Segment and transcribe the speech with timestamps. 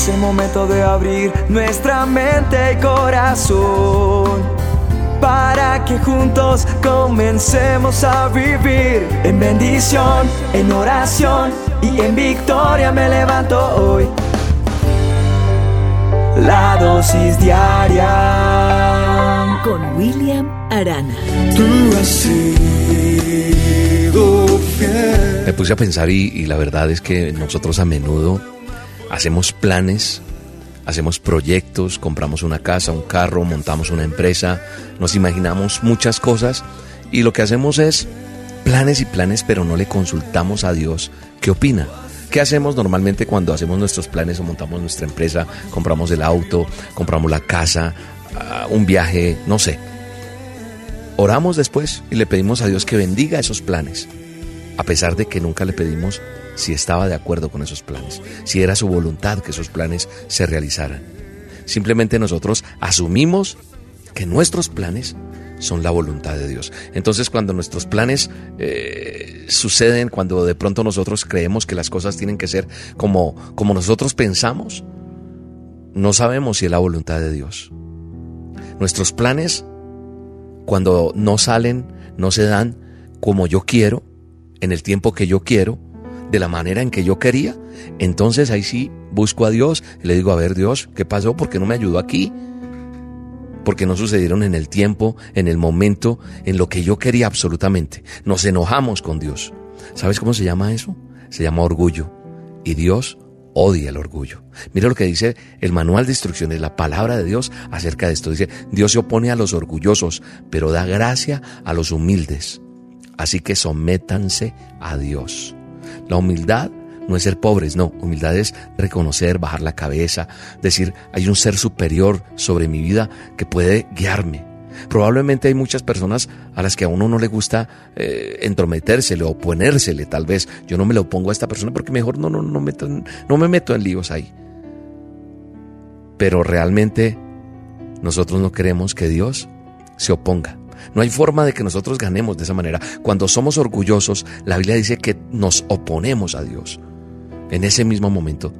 [0.00, 4.40] Es el momento de abrir nuestra mente y corazón
[5.20, 11.52] para que juntos comencemos a vivir en bendición, en oración
[11.82, 14.08] y en victoria me levanto hoy.
[16.46, 18.08] La dosis diaria
[19.62, 21.14] con William Arana.
[21.54, 22.40] Tú has sido
[24.78, 25.42] fiel.
[25.44, 28.40] Me puse a pensar y, y la verdad es que nosotros a menudo
[29.10, 30.22] hacemos planes,
[30.86, 34.62] hacemos proyectos, compramos una casa, un carro, montamos una empresa,
[34.98, 36.64] nos imaginamos muchas cosas
[37.12, 38.08] y lo que hacemos es
[38.64, 41.86] planes y planes, pero no le consultamos a Dios qué opina.
[42.30, 46.64] ¿Qué hacemos normalmente cuando hacemos nuestros planes o montamos nuestra empresa, compramos el auto,
[46.94, 47.92] compramos la casa,
[48.38, 49.80] ah, un viaje, no sé?
[51.16, 54.08] Oramos después y le pedimos a Dios que bendiga esos planes,
[54.80, 56.22] a pesar de que nunca le pedimos
[56.54, 60.46] si estaba de acuerdo con esos planes, si era su voluntad que esos planes se
[60.46, 61.02] realizaran.
[61.66, 63.58] Simplemente nosotros asumimos
[64.14, 65.16] que nuestros planes
[65.58, 66.72] son la voluntad de Dios.
[66.94, 72.38] Entonces cuando nuestros planes eh, suceden, cuando de pronto nosotros creemos que las cosas tienen
[72.38, 74.82] que ser como, como nosotros pensamos,
[75.92, 77.70] no sabemos si es la voluntad de Dios.
[78.78, 79.62] Nuestros planes,
[80.64, 81.84] cuando no salen,
[82.16, 82.78] no se dan
[83.20, 84.04] como yo quiero,
[84.60, 85.78] en el tiempo que yo quiero,
[86.30, 87.56] de la manera en que yo quería,
[87.98, 91.36] entonces ahí sí busco a Dios y le digo, a ver Dios, ¿qué pasó?
[91.36, 92.32] ¿Por qué no me ayudó aquí?
[93.64, 98.02] Porque no sucedieron en el tiempo, en el momento, en lo que yo quería absolutamente.
[98.24, 99.52] Nos enojamos con Dios.
[99.94, 100.96] ¿Sabes cómo se llama eso?
[101.28, 102.10] Se llama orgullo.
[102.64, 103.18] Y Dios
[103.54, 104.42] odia el orgullo.
[104.72, 108.30] Mira lo que dice el manual de instrucciones, la palabra de Dios acerca de esto.
[108.30, 112.60] Dice, Dios se opone a los orgullosos, pero da gracia a los humildes.
[113.20, 115.54] Así que sométanse a Dios.
[116.08, 116.70] La humildad
[117.06, 120.26] no es ser pobres, no, humildad es reconocer, bajar la cabeza,
[120.62, 124.46] decir, hay un ser superior sobre mi vida que puede guiarme.
[124.88, 129.36] Probablemente hay muchas personas a las que a uno no le gusta eh, entrometérsele o
[129.36, 130.48] ponérsele, tal vez.
[130.66, 133.48] Yo no me lo opongo a esta persona porque mejor no, no, no, no me
[133.48, 134.32] meto en líos ahí.
[136.16, 137.18] Pero realmente
[138.00, 139.46] nosotros no queremos que Dios
[139.98, 140.56] se oponga.
[140.94, 142.80] No hay forma de que nosotros ganemos de esa manera.
[143.02, 146.80] Cuando somos orgullosos, la Biblia dice que nos oponemos a Dios
[147.50, 148.52] en ese mismo momento.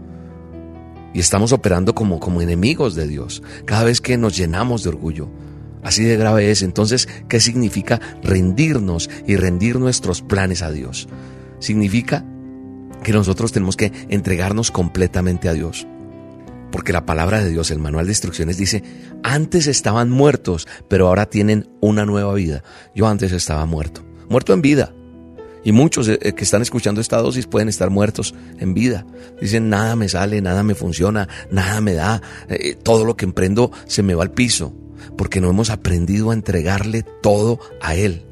[1.12, 5.28] Y estamos operando como, como enemigos de Dios cada vez que nos llenamos de orgullo.
[5.82, 6.62] Así de grave es.
[6.62, 11.08] Entonces, ¿qué significa rendirnos y rendir nuestros planes a Dios?
[11.58, 12.24] Significa
[13.02, 15.86] que nosotros tenemos que entregarnos completamente a Dios.
[16.70, 18.82] Porque la palabra de Dios, el manual de instrucciones dice,
[19.22, 22.62] antes estaban muertos, pero ahora tienen una nueva vida.
[22.94, 24.92] Yo antes estaba muerto, muerto en vida.
[25.62, 29.04] Y muchos eh, que están escuchando esta dosis pueden estar muertos en vida.
[29.40, 33.70] Dicen, nada me sale, nada me funciona, nada me da, eh, todo lo que emprendo
[33.86, 34.74] se me va al piso,
[35.18, 38.24] porque no hemos aprendido a entregarle todo a Él.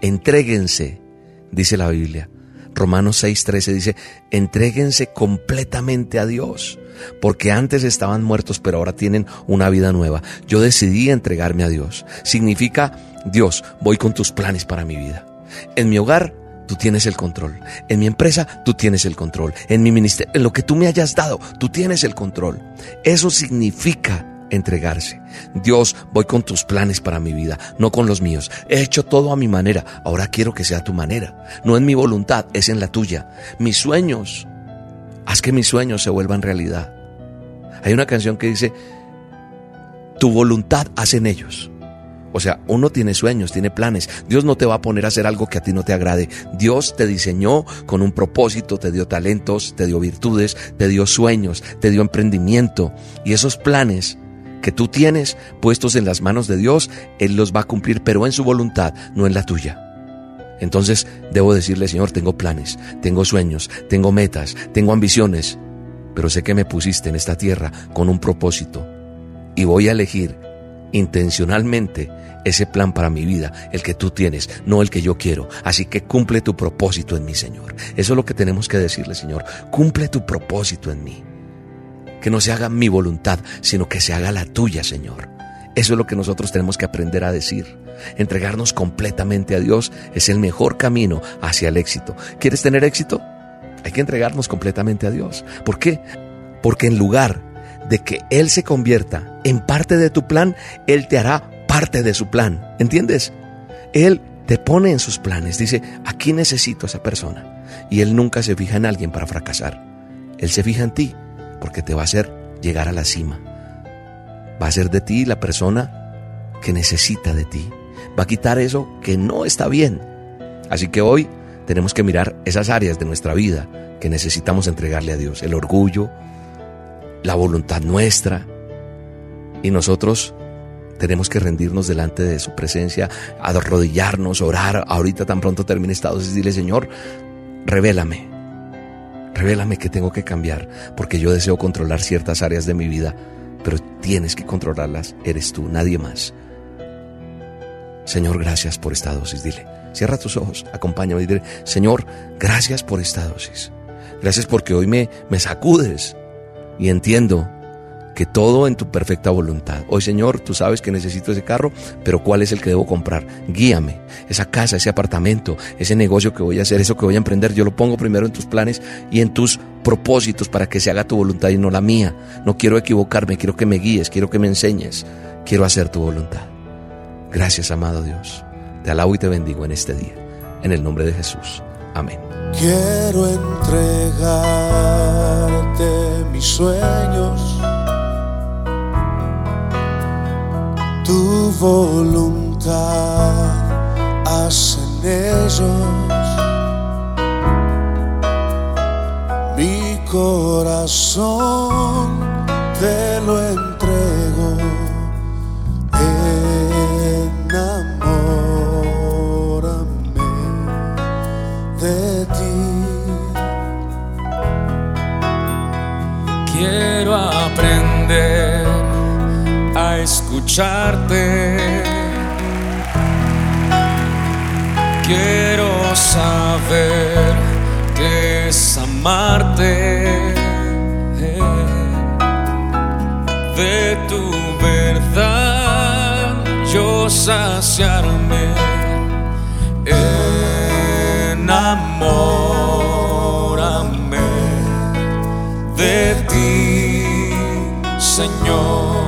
[0.00, 1.00] Entréguense,
[1.50, 2.30] dice la Biblia.
[2.74, 3.96] Romanos 6:13 dice,
[4.30, 6.78] entréguense completamente a Dios,
[7.20, 10.22] porque antes estaban muertos, pero ahora tienen una vida nueva.
[10.46, 12.04] Yo decidí entregarme a Dios.
[12.24, 12.92] Significa,
[13.24, 15.26] Dios, voy con tus planes para mi vida.
[15.76, 16.34] En mi hogar,
[16.66, 17.58] tú tienes el control.
[17.88, 19.54] En mi empresa, tú tienes el control.
[19.68, 22.60] En mi ministerio, en lo que tú me hayas dado, tú tienes el control.
[23.04, 25.20] Eso significa entregarse.
[25.54, 28.50] Dios, voy con tus planes para mi vida, no con los míos.
[28.68, 31.46] He hecho todo a mi manera, ahora quiero que sea tu manera.
[31.64, 33.28] No en mi voluntad, es en la tuya.
[33.58, 34.46] Mis sueños,
[35.28, 36.90] haz que mis sueños se vuelvan realidad.
[37.84, 38.72] Hay una canción que dice,
[40.18, 41.70] tu voluntad hacen ellos.
[42.32, 44.08] O sea, uno tiene sueños, tiene planes.
[44.26, 46.30] Dios no te va a poner a hacer algo que a ti no te agrade.
[46.54, 51.62] Dios te diseñó con un propósito, te dio talentos, te dio virtudes, te dio sueños,
[51.78, 52.94] te dio emprendimiento.
[53.26, 54.16] Y esos planes
[54.62, 58.24] que tú tienes puestos en las manos de Dios, Él los va a cumplir, pero
[58.24, 59.87] en su voluntad, no en la tuya.
[60.60, 65.58] Entonces debo decirle, Señor, tengo planes, tengo sueños, tengo metas, tengo ambiciones,
[66.14, 68.86] pero sé que me pusiste en esta tierra con un propósito
[69.54, 70.36] y voy a elegir
[70.92, 72.10] intencionalmente
[72.44, 75.48] ese plan para mi vida, el que tú tienes, no el que yo quiero.
[75.64, 77.74] Así que cumple tu propósito en mí, Señor.
[77.96, 79.44] Eso es lo que tenemos que decirle, Señor.
[79.70, 81.22] Cumple tu propósito en mí.
[82.22, 85.37] Que no se haga mi voluntad, sino que se haga la tuya, Señor.
[85.78, 87.78] Eso es lo que nosotros tenemos que aprender a decir.
[88.16, 92.16] Entregarnos completamente a Dios es el mejor camino hacia el éxito.
[92.40, 93.22] ¿Quieres tener éxito?
[93.84, 95.44] Hay que entregarnos completamente a Dios.
[95.64, 96.00] ¿Por qué?
[96.64, 97.40] Porque en lugar
[97.88, 100.56] de que Él se convierta en parte de tu plan,
[100.88, 102.74] Él te hará parte de su plan.
[102.80, 103.32] ¿Entiendes?
[103.92, 105.58] Él te pone en sus planes.
[105.58, 107.86] Dice, aquí necesito a esa persona.
[107.88, 109.80] Y Él nunca se fija en alguien para fracasar.
[110.38, 111.14] Él se fija en ti
[111.60, 112.32] porque te va a hacer
[112.62, 113.47] llegar a la cima.
[114.60, 117.68] Va a ser de ti la persona que necesita de ti.
[118.18, 120.00] Va a quitar eso que no está bien.
[120.70, 121.28] Así que hoy
[121.66, 123.68] tenemos que mirar esas áreas de nuestra vida
[124.00, 125.42] que necesitamos entregarle a Dios.
[125.42, 126.10] El orgullo,
[127.22, 128.46] la voluntad nuestra.
[129.62, 130.34] Y nosotros
[130.98, 133.08] tenemos que rendirnos delante de su presencia,
[133.40, 134.84] arrodillarnos, orar.
[134.88, 136.88] Ahorita tan pronto termine esta dosis, dile, Señor,
[137.66, 138.28] revélame.
[139.34, 143.14] Revélame que tengo que cambiar, porque yo deseo controlar ciertas áreas de mi vida,
[143.64, 146.34] pero tienes que controlarlas, eres tú, nadie más.
[148.04, 149.66] Señor, gracias por esta dosis, dile.
[149.92, 152.06] Cierra tus ojos, acompáñame y dile, Señor,
[152.38, 153.72] gracias por esta dosis.
[154.22, 156.16] Gracias porque hoy me, me sacudes
[156.78, 157.48] y entiendo
[158.18, 159.84] que todo en tu perfecta voluntad.
[159.88, 161.70] Hoy, Señor, tú sabes que necesito ese carro,
[162.02, 163.24] pero ¿cuál es el que debo comprar?
[163.46, 164.00] Guíame.
[164.28, 167.54] Esa casa, ese apartamento, ese negocio que voy a hacer, eso que voy a emprender,
[167.54, 168.82] yo lo pongo primero en tus planes
[169.12, 172.12] y en tus propósitos para que se haga tu voluntad y no la mía.
[172.44, 175.06] No quiero equivocarme, quiero que me guíes, quiero que me enseñes,
[175.46, 176.42] quiero hacer tu voluntad.
[177.30, 178.42] Gracias, amado Dios.
[178.82, 180.16] Te alabo y te bendigo en este día.
[180.64, 181.62] En el nombre de Jesús.
[181.94, 182.18] Amén.
[182.58, 184.24] Quiero entregarte
[186.32, 187.57] mis sueños
[191.08, 192.74] tu voluntad
[194.26, 195.86] hacen ellos.
[199.56, 201.26] Mi corazón
[202.78, 204.48] te lo entrego.
[207.38, 207.96] Enamórame
[211.80, 212.00] de
[212.36, 212.56] ti.
[216.52, 218.37] Quiero aprender
[220.12, 221.82] escucharte.
[225.06, 227.34] Quiero saber
[227.94, 230.34] qué es amarte.
[233.56, 234.22] De tu
[234.62, 238.48] verdad yo saciarme.
[245.76, 247.30] De ti,
[247.98, 249.07] Señor.